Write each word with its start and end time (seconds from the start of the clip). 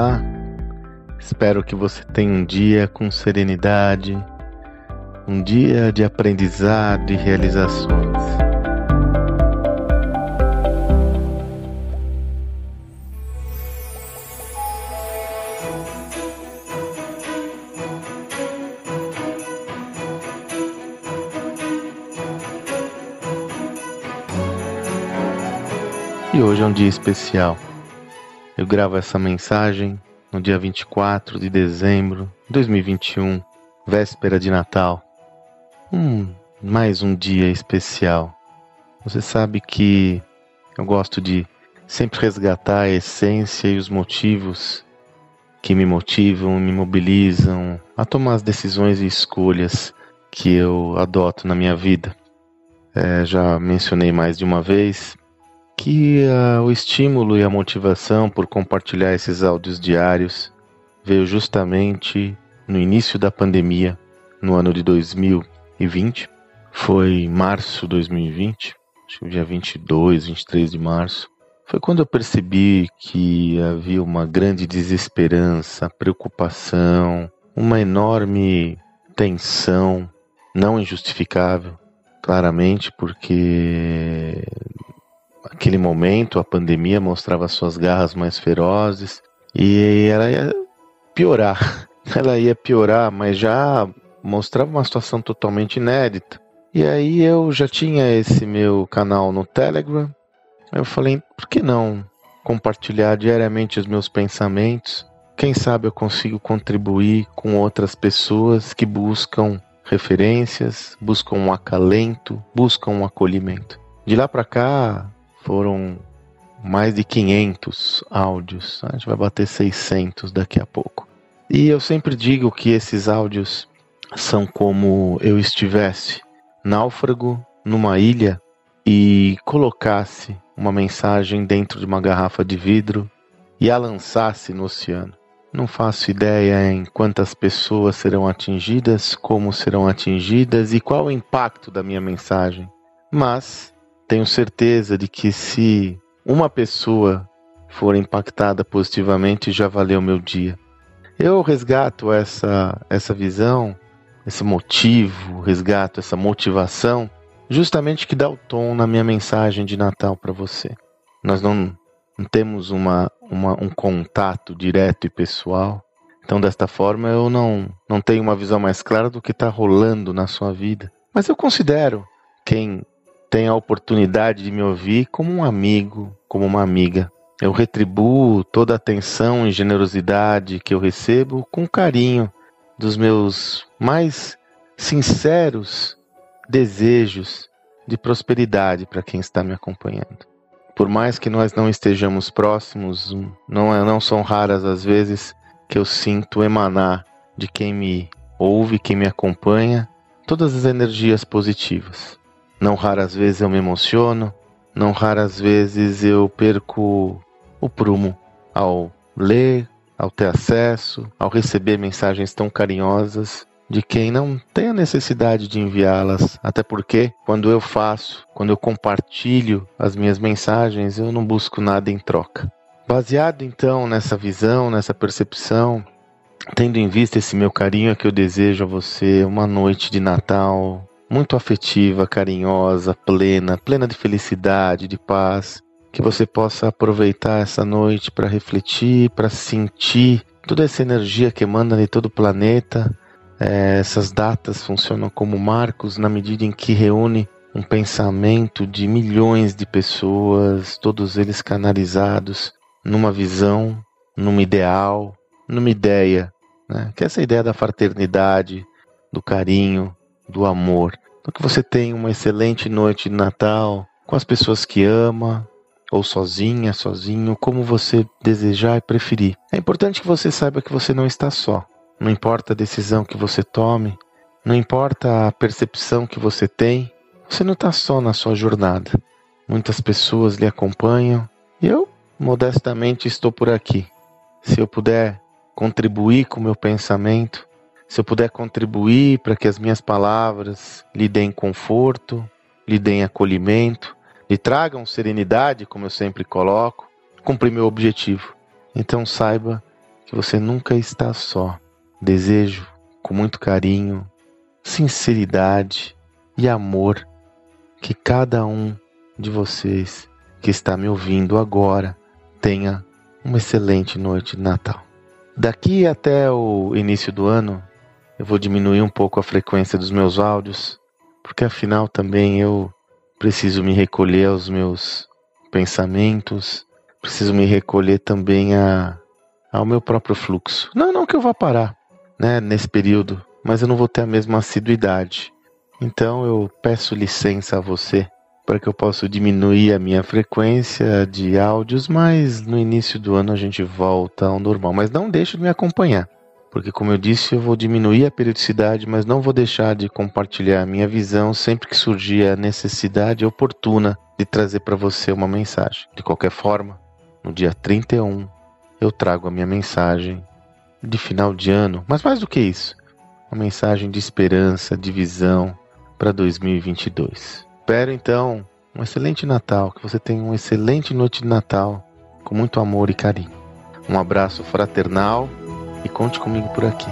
Olá, 0.00 0.18
espero 1.18 1.62
que 1.62 1.74
você 1.74 2.02
tenha 2.02 2.32
um 2.32 2.42
dia 2.42 2.88
com 2.88 3.10
serenidade, 3.10 4.16
um 5.28 5.42
dia 5.42 5.92
de 5.92 6.02
aprendizado 6.02 7.12
e 7.12 7.16
realizações. 7.16 8.16
E 26.32 26.40
hoje 26.40 26.62
é 26.62 26.64
um 26.64 26.72
dia 26.72 26.88
especial. 26.88 27.58
Eu 28.60 28.66
gravo 28.66 28.98
essa 28.98 29.18
mensagem 29.18 29.98
no 30.30 30.38
dia 30.38 30.58
24 30.58 31.40
de 31.40 31.48
dezembro 31.48 32.30
de 32.46 32.52
2021, 32.52 33.40
véspera 33.86 34.38
de 34.38 34.50
Natal. 34.50 35.02
Hum, 35.90 36.28
mais 36.62 37.02
um 37.02 37.14
dia 37.14 37.48
especial. 37.50 38.38
Você 39.02 39.22
sabe 39.22 39.62
que 39.62 40.20
eu 40.76 40.84
gosto 40.84 41.22
de 41.22 41.46
sempre 41.86 42.20
resgatar 42.20 42.80
a 42.80 42.88
essência 42.90 43.66
e 43.66 43.78
os 43.78 43.88
motivos 43.88 44.84
que 45.62 45.74
me 45.74 45.86
motivam, 45.86 46.60
me 46.60 46.70
mobilizam 46.70 47.80
a 47.96 48.04
tomar 48.04 48.34
as 48.34 48.42
decisões 48.42 49.00
e 49.00 49.06
escolhas 49.06 49.94
que 50.30 50.52
eu 50.52 50.98
adoto 50.98 51.48
na 51.48 51.54
minha 51.54 51.74
vida. 51.74 52.14
É, 52.94 53.24
já 53.24 53.58
mencionei 53.58 54.12
mais 54.12 54.36
de 54.36 54.44
uma 54.44 54.60
vez 54.60 55.16
que 55.80 56.26
uh, 56.26 56.60
o 56.60 56.70
estímulo 56.70 57.38
e 57.38 57.42
a 57.42 57.48
motivação 57.48 58.28
por 58.28 58.46
compartilhar 58.46 59.14
esses 59.14 59.42
áudios 59.42 59.80
diários 59.80 60.52
veio 61.02 61.24
justamente 61.24 62.36
no 62.68 62.78
início 62.78 63.18
da 63.18 63.30
pandemia, 63.30 63.98
no 64.42 64.56
ano 64.56 64.74
de 64.74 64.82
2020. 64.82 66.28
Foi 66.70 67.26
março 67.26 67.86
de 67.86 67.96
2020, 67.96 68.76
acho 69.08 69.18
que 69.20 69.28
dia 69.30 69.42
22, 69.42 70.26
23 70.26 70.70
de 70.70 70.78
março. 70.78 71.30
Foi 71.64 71.80
quando 71.80 72.00
eu 72.00 72.06
percebi 72.06 72.86
que 72.98 73.58
havia 73.62 74.02
uma 74.02 74.26
grande 74.26 74.66
desesperança, 74.66 75.88
preocupação, 75.88 77.30
uma 77.56 77.80
enorme 77.80 78.76
tensão, 79.16 80.10
não 80.54 80.78
injustificável, 80.78 81.78
claramente, 82.22 82.92
porque 82.98 84.44
Aquele 85.50 85.76
momento, 85.76 86.38
a 86.38 86.44
pandemia 86.44 87.00
mostrava 87.00 87.48
suas 87.48 87.76
garras 87.76 88.14
mais 88.14 88.38
ferozes 88.38 89.20
e 89.54 90.08
ela 90.10 90.30
ia 90.30 90.54
piorar. 91.14 91.88
Ela 92.16 92.38
ia 92.38 92.54
piorar, 92.54 93.12
mas 93.12 93.36
já 93.36 93.86
mostrava 94.22 94.70
uma 94.70 94.82
situação 94.82 95.20
totalmente 95.20 95.76
inédita. 95.76 96.40
E 96.72 96.82
aí 96.82 97.20
eu 97.20 97.52
já 97.52 97.68
tinha 97.68 98.10
esse 98.10 98.46
meu 98.46 98.86
canal 98.86 99.30
no 99.30 99.44
Telegram. 99.44 100.10
Eu 100.72 100.84
falei, 100.84 101.22
por 101.36 101.46
que 101.46 101.62
não 101.62 102.04
compartilhar 102.42 103.16
diariamente 103.16 103.78
os 103.78 103.86
meus 103.86 104.08
pensamentos? 104.08 105.06
Quem 105.36 105.52
sabe 105.52 105.88
eu 105.88 105.92
consigo 105.92 106.40
contribuir 106.40 107.26
com 107.34 107.56
outras 107.56 107.94
pessoas 107.94 108.72
que 108.72 108.86
buscam 108.86 109.60
referências, 109.84 110.96
buscam 111.00 111.36
um 111.36 111.52
acalento, 111.52 112.42
buscam 112.54 112.92
um 112.92 113.04
acolhimento. 113.04 113.78
De 114.06 114.16
lá 114.16 114.28
para 114.28 114.44
cá, 114.44 115.10
foram 115.50 115.98
mais 116.62 116.94
de 116.94 117.02
500 117.02 118.04
áudios. 118.08 118.80
A 118.84 118.92
gente 118.92 119.04
vai 119.04 119.16
bater 119.16 119.48
600 119.48 120.30
daqui 120.30 120.60
a 120.60 120.64
pouco. 120.64 121.08
E 121.50 121.66
eu 121.66 121.80
sempre 121.80 122.14
digo 122.14 122.52
que 122.52 122.70
esses 122.70 123.08
áudios 123.08 123.68
são 124.14 124.46
como 124.46 125.18
eu 125.20 125.40
estivesse 125.40 126.20
náufrago 126.64 127.44
numa 127.64 127.98
ilha 127.98 128.40
e 128.86 129.38
colocasse 129.44 130.36
uma 130.56 130.70
mensagem 130.70 131.44
dentro 131.44 131.80
de 131.80 131.86
uma 131.86 132.00
garrafa 132.00 132.44
de 132.44 132.56
vidro 132.56 133.10
e 133.60 133.72
a 133.72 133.76
lançasse 133.76 134.54
no 134.54 134.62
oceano. 134.62 135.14
Não 135.52 135.66
faço 135.66 136.12
ideia 136.12 136.70
em 136.70 136.84
quantas 136.84 137.34
pessoas 137.34 137.96
serão 137.96 138.28
atingidas, 138.28 139.16
como 139.16 139.52
serão 139.52 139.88
atingidas 139.88 140.72
e 140.72 140.80
qual 140.80 141.06
o 141.06 141.10
impacto 141.10 141.72
da 141.72 141.82
minha 141.82 142.00
mensagem. 142.00 142.70
Mas 143.12 143.74
tenho 144.10 144.26
certeza 144.26 144.98
de 144.98 145.06
que 145.06 145.30
se 145.30 145.96
uma 146.26 146.50
pessoa 146.50 147.28
for 147.68 147.94
impactada 147.94 148.64
positivamente, 148.64 149.52
já 149.52 149.68
valeu 149.68 150.02
meu 150.02 150.18
dia. 150.18 150.58
Eu 151.16 151.40
resgato 151.42 152.12
essa, 152.12 152.84
essa 152.90 153.14
visão, 153.14 153.76
esse 154.26 154.42
motivo, 154.42 155.40
resgato 155.42 156.00
essa 156.00 156.16
motivação, 156.16 157.08
justamente 157.48 158.04
que 158.04 158.16
dá 158.16 158.28
o 158.28 158.36
tom 158.36 158.74
na 158.74 158.84
minha 158.84 159.04
mensagem 159.04 159.64
de 159.64 159.76
Natal 159.76 160.16
para 160.16 160.32
você. 160.32 160.74
Nós 161.22 161.40
não, 161.40 161.72
não 162.18 162.24
temos 162.24 162.72
uma, 162.72 163.08
uma, 163.22 163.52
um 163.62 163.68
contato 163.68 164.56
direto 164.56 165.06
e 165.06 165.10
pessoal, 165.10 165.84
então 166.24 166.40
desta 166.40 166.66
forma 166.66 167.08
eu 167.08 167.30
não, 167.30 167.72
não 167.88 168.00
tenho 168.00 168.24
uma 168.24 168.34
visão 168.34 168.58
mais 168.58 168.82
clara 168.82 169.08
do 169.08 169.22
que 169.22 169.30
está 169.30 169.48
rolando 169.48 170.12
na 170.12 170.26
sua 170.26 170.52
vida. 170.52 170.90
Mas 171.14 171.28
eu 171.28 171.36
considero 171.36 172.04
quem 172.44 172.82
tem 173.30 173.46
a 173.46 173.54
oportunidade 173.54 174.42
de 174.42 174.50
me 174.50 174.60
ouvir 174.60 175.06
como 175.06 175.32
um 175.32 175.44
amigo, 175.44 176.14
como 176.28 176.44
uma 176.44 176.62
amiga. 176.62 177.10
Eu 177.40 177.52
retribuo 177.52 178.44
toda 178.44 178.74
a 178.74 178.76
atenção 178.76 179.46
e 179.46 179.52
generosidade 179.52 180.60
que 180.60 180.74
eu 180.74 180.80
recebo 180.80 181.46
com 181.50 181.66
carinho 181.66 182.30
dos 182.76 182.96
meus 182.96 183.66
mais 183.78 184.36
sinceros 184.76 185.96
desejos 186.48 187.48
de 187.86 187.96
prosperidade 187.96 188.84
para 188.84 189.02
quem 189.02 189.20
está 189.20 189.44
me 189.44 189.52
acompanhando. 189.52 190.26
Por 190.74 190.88
mais 190.88 191.18
que 191.18 191.30
nós 191.30 191.54
não 191.54 191.68
estejamos 191.68 192.30
próximos, 192.30 193.16
não, 193.48 193.74
é, 193.74 193.84
não 193.84 194.00
são 194.00 194.22
raras 194.22 194.64
as 194.64 194.84
vezes 194.84 195.34
que 195.68 195.78
eu 195.78 195.84
sinto 195.84 196.42
emanar 196.42 197.04
de 197.36 197.46
quem 197.46 197.72
me 197.72 198.10
ouve, 198.38 198.78
quem 198.78 198.96
me 198.96 199.06
acompanha, 199.06 199.88
todas 200.26 200.54
as 200.54 200.64
energias 200.64 201.24
positivas. 201.24 202.19
Não 202.60 202.74
raras 202.74 203.14
vezes 203.14 203.40
eu 203.40 203.48
me 203.48 203.56
emociono, 203.56 204.34
não 204.74 204.92
raras 204.92 205.40
vezes 205.40 206.04
eu 206.04 206.28
perco 206.28 207.18
o 207.58 207.68
prumo 207.70 208.14
ao 208.54 208.92
ler, 209.16 209.66
ao 209.96 210.10
ter 210.10 210.26
acesso, 210.26 211.10
ao 211.18 211.30
receber 211.30 211.78
mensagens 211.78 212.34
tão 212.34 212.50
carinhosas 212.50 213.46
de 213.68 213.82
quem 213.82 214.10
não 214.10 214.38
tem 214.52 214.68
a 214.68 214.74
necessidade 214.74 215.48
de 215.48 215.58
enviá-las. 215.58 216.38
Até 216.42 216.62
porque, 216.62 217.12
quando 217.24 217.48
eu 217.50 217.60
faço, 217.60 218.26
quando 218.34 218.50
eu 218.50 218.56
compartilho 218.56 219.66
as 219.78 219.96
minhas 219.96 220.18
mensagens, 220.18 220.98
eu 220.98 221.10
não 221.12 221.24
busco 221.24 221.60
nada 221.60 221.90
em 221.90 221.98
troca. 221.98 222.52
Baseado 222.86 223.42
então 223.42 223.86
nessa 223.86 224.16
visão, 224.16 224.70
nessa 224.70 224.92
percepção, 224.92 225.82
tendo 226.56 226.76
em 226.76 226.88
vista 226.88 227.18
esse 227.18 227.36
meu 227.36 227.50
carinho 227.50 227.96
que 227.96 228.06
eu 228.06 228.12
desejo 228.12 228.64
a 228.64 228.66
você, 228.66 229.24
uma 229.24 229.46
noite 229.46 229.90
de 229.90 230.00
Natal 230.00 230.89
muito 231.10 231.34
afetiva, 231.34 232.06
carinhosa, 232.06 232.94
plena, 232.94 233.58
plena 233.58 233.88
de 233.88 233.96
felicidade, 233.96 234.86
de 234.86 234.96
paz. 234.96 235.60
Que 235.92 236.00
você 236.00 236.24
possa 236.24 236.68
aproveitar 236.68 237.40
essa 237.40 237.64
noite 237.64 238.12
para 238.12 238.28
refletir, 238.28 239.10
para 239.10 239.28
sentir 239.28 240.24
toda 240.46 240.64
essa 240.64 240.82
energia 240.82 241.32
que 241.32 241.42
emana 241.42 241.76
de 241.76 241.88
todo 241.88 242.06
o 242.06 242.10
planeta. 242.10 242.96
É, 243.40 243.80
essas 243.80 244.12
datas 244.12 244.64
funcionam 244.64 245.10
como 245.10 245.36
marcos 245.36 245.98
na 245.98 246.08
medida 246.08 246.44
em 246.44 246.52
que 246.52 246.72
reúne 246.72 247.28
um 247.52 247.62
pensamento 247.62 248.64
de 248.64 248.86
milhões 248.86 249.54
de 249.54 249.66
pessoas, 249.66 250.78
todos 250.78 251.18
eles 251.18 251.42
canalizados 251.42 252.52
numa 252.84 253.10
visão, 253.10 253.82
num 254.16 254.40
ideal, 254.40 255.14
numa 255.48 255.70
ideia, 255.70 256.32
né? 256.68 256.92
que 256.94 257.02
é 257.02 257.06
essa 257.06 257.20
ideia 257.20 257.42
da 257.42 257.52
fraternidade, 257.52 258.64
do 259.12 259.20
carinho, 259.20 259.94
do 260.28 260.46
amor. 260.46 260.92
Então 261.20 261.32
que 261.32 261.42
você 261.42 261.62
tenha 261.62 261.94
uma 261.94 262.10
excelente 262.10 262.68
noite 262.68 263.08
de 263.08 263.14
Natal 263.14 263.86
com 264.06 264.16
as 264.16 264.24
pessoas 264.24 264.64
que 264.64 264.82
ama, 264.84 265.48
ou 265.90 266.02
sozinha, 266.02 266.72
sozinho, 266.72 267.36
como 267.36 267.64
você 267.64 268.06
desejar 268.22 268.76
e 268.76 268.80
preferir. 268.80 269.36
É 269.52 269.56
importante 269.56 270.00
que 270.00 270.06
você 270.06 270.30
saiba 270.30 270.62
que 270.62 270.72
você 270.72 270.94
não 270.94 271.04
está 271.04 271.30
só. 271.30 271.66
Não 271.98 272.10
importa 272.10 272.52
a 272.52 272.56
decisão 272.56 273.04
que 273.04 273.16
você 273.16 273.42
tome, 273.42 273.98
não 274.44 274.54
importa 274.54 275.26
a 275.26 275.32
percepção 275.32 276.06
que 276.06 276.18
você 276.18 276.48
tem, 276.48 276.90
você 277.28 277.44
não 277.44 277.52
está 277.52 277.70
só 277.72 278.00
na 278.00 278.12
sua 278.12 278.34
jornada. 278.34 278.90
Muitas 279.46 279.80
pessoas 279.80 280.36
lhe 280.36 280.46
acompanham 280.46 281.28
e 281.60 281.66
eu, 281.66 281.88
modestamente, 282.18 283.06
estou 283.06 283.30
por 283.30 283.50
aqui. 283.50 283.86
Se 284.42 284.60
eu 284.60 284.66
puder 284.66 285.20
contribuir 285.54 286.24
com 286.24 286.40
o 286.40 286.42
meu 286.42 286.54
pensamento, 286.54 287.46
se 287.90 287.98
eu 287.98 288.04
puder 288.04 288.30
contribuir 288.30 289.18
para 289.18 289.34
que 289.34 289.48
as 289.48 289.58
minhas 289.58 289.80
palavras 289.80 290.84
lhe 290.94 291.08
deem 291.08 291.32
conforto, 291.32 292.24
lhe 292.66 292.78
deem 292.78 293.02
acolhimento, 293.02 293.96
lhe 294.30 294.38
tragam 294.38 294.86
serenidade, 294.86 295.66
como 295.66 295.86
eu 295.86 295.90
sempre 295.90 296.22
coloco, 296.22 296.88
cumprir 297.24 297.50
meu 297.50 297.66
objetivo. 297.66 298.32
Então 298.76 299.04
saiba 299.04 299.60
que 300.06 300.14
você 300.14 300.38
nunca 300.38 300.76
está 300.76 301.12
só. 301.12 301.58
Desejo, 302.00 302.64
com 303.02 303.12
muito 303.12 303.40
carinho, 303.40 304.08
sinceridade 304.62 305.96
e 306.38 306.48
amor, 306.48 307.04
que 307.82 307.92
cada 307.92 308.46
um 308.46 308.72
de 309.18 309.30
vocês 309.30 310.08
que 310.40 310.52
está 310.52 310.76
me 310.76 310.88
ouvindo 310.88 311.36
agora 311.36 311.96
tenha 312.40 312.84
uma 313.24 313.38
excelente 313.38 313.98
noite 313.98 314.36
de 314.36 314.42
Natal. 314.42 314.80
Daqui 315.36 315.88
até 315.88 316.30
o 316.30 316.76
início 316.76 317.12
do 317.12 317.26
ano, 317.26 317.60
eu 318.20 318.26
vou 318.26 318.38
diminuir 318.38 318.82
um 318.82 318.88
pouco 318.88 319.18
a 319.18 319.22
frequência 319.22 319.78
dos 319.78 319.90
meus 319.90 320.18
áudios, 320.18 320.78
porque 321.22 321.42
afinal 321.42 321.88
também 321.88 322.38
eu 322.38 322.70
preciso 323.18 323.64
me 323.64 323.72
recolher 323.72 324.26
aos 324.26 324.46
meus 324.46 325.08
pensamentos, 325.50 326.66
preciso 327.00 327.32
me 327.32 327.46
recolher 327.46 327.98
também 327.98 328.54
a, 328.54 328.98
ao 329.50 329.64
meu 329.64 329.80
próprio 329.80 330.14
fluxo. 330.14 330.70
Não, 330.74 330.92
não 330.92 331.06
que 331.06 331.16
eu 331.16 331.20
vá 331.22 331.32
parar, 331.32 331.74
né, 332.18 332.42
nesse 332.42 332.68
período, 332.68 333.24
mas 333.42 333.62
eu 333.62 333.68
não 333.68 333.74
vou 333.74 333.88
ter 333.88 334.02
a 334.02 334.06
mesma 334.06 334.36
assiduidade. 334.36 335.32
Então 335.80 336.26
eu 336.26 336.50
peço 336.62 336.94
licença 336.94 337.56
a 337.56 337.60
você 337.62 338.06
para 338.44 338.60
que 338.60 338.68
eu 338.68 338.74
possa 338.74 339.08
diminuir 339.08 339.72
a 339.72 339.78
minha 339.78 340.02
frequência 340.02 341.06
de 341.06 341.38
áudios, 341.38 341.88
mas 341.88 342.42
no 342.42 342.58
início 342.58 343.00
do 343.00 343.14
ano 343.14 343.32
a 343.32 343.36
gente 343.36 343.62
volta 343.62 344.26
ao 344.26 344.38
normal. 344.38 344.74
Mas 344.74 344.90
não 344.90 345.08
deixe 345.08 345.38
de 345.38 345.42
me 345.42 345.48
acompanhar, 345.48 346.06
porque 346.50 346.72
como 346.72 346.92
eu 346.92 346.98
disse, 346.98 347.34
eu 347.34 347.40
vou 347.40 347.56
diminuir 347.56 348.06
a 348.06 348.10
periodicidade, 348.10 348.86
mas 348.86 349.04
não 349.04 349.20
vou 349.20 349.32
deixar 349.32 349.74
de 349.74 349.88
compartilhar 349.88 350.62
a 350.62 350.66
minha 350.66 350.88
visão 350.88 351.32
sempre 351.32 351.68
que 351.68 351.76
surgir 351.76 352.26
a 352.26 352.36
necessidade 352.36 353.24
oportuna 353.24 353.96
de 354.18 354.24
trazer 354.24 354.60
para 354.60 354.76
você 354.76 355.12
uma 355.12 355.28
mensagem. 355.28 355.86
De 355.94 356.02
qualquer 356.02 356.30
forma, 356.30 356.80
no 357.22 357.32
dia 357.32 357.54
31 357.54 358.28
eu 358.80 358.90
trago 358.90 359.28
a 359.28 359.30
minha 359.30 359.46
mensagem 359.46 360.24
de 360.82 360.96
final 360.96 361.34
de 361.34 361.50
ano, 361.50 361.84
mas 361.86 362.02
mais 362.02 362.20
do 362.20 362.26
que 362.26 362.40
isso, 362.40 362.74
uma 363.30 363.42
mensagem 363.42 363.90
de 363.90 363.98
esperança, 363.98 364.76
de 364.76 364.90
visão 364.90 365.56
para 365.98 366.12
2022 366.12 367.50
espero 367.70 367.92
então 367.92 368.44
um 368.74 368.82
excelente 368.82 369.24
Natal, 369.24 369.70
que 369.70 369.80
você 369.80 369.96
tenha 369.96 370.20
uma 370.20 370.34
excelente 370.34 370.92
noite 370.92 371.22
de 371.22 371.28
Natal, 371.28 371.86
com 372.24 372.34
muito 372.34 372.58
amor 372.58 372.90
e 372.90 372.94
carinho. 372.94 373.30
Um 373.88 373.96
abraço 373.96 374.42
fraternal 374.42 375.28
conte 376.00 376.18
comigo 376.18 376.48
por 376.54 376.64
aqui. 376.64 376.88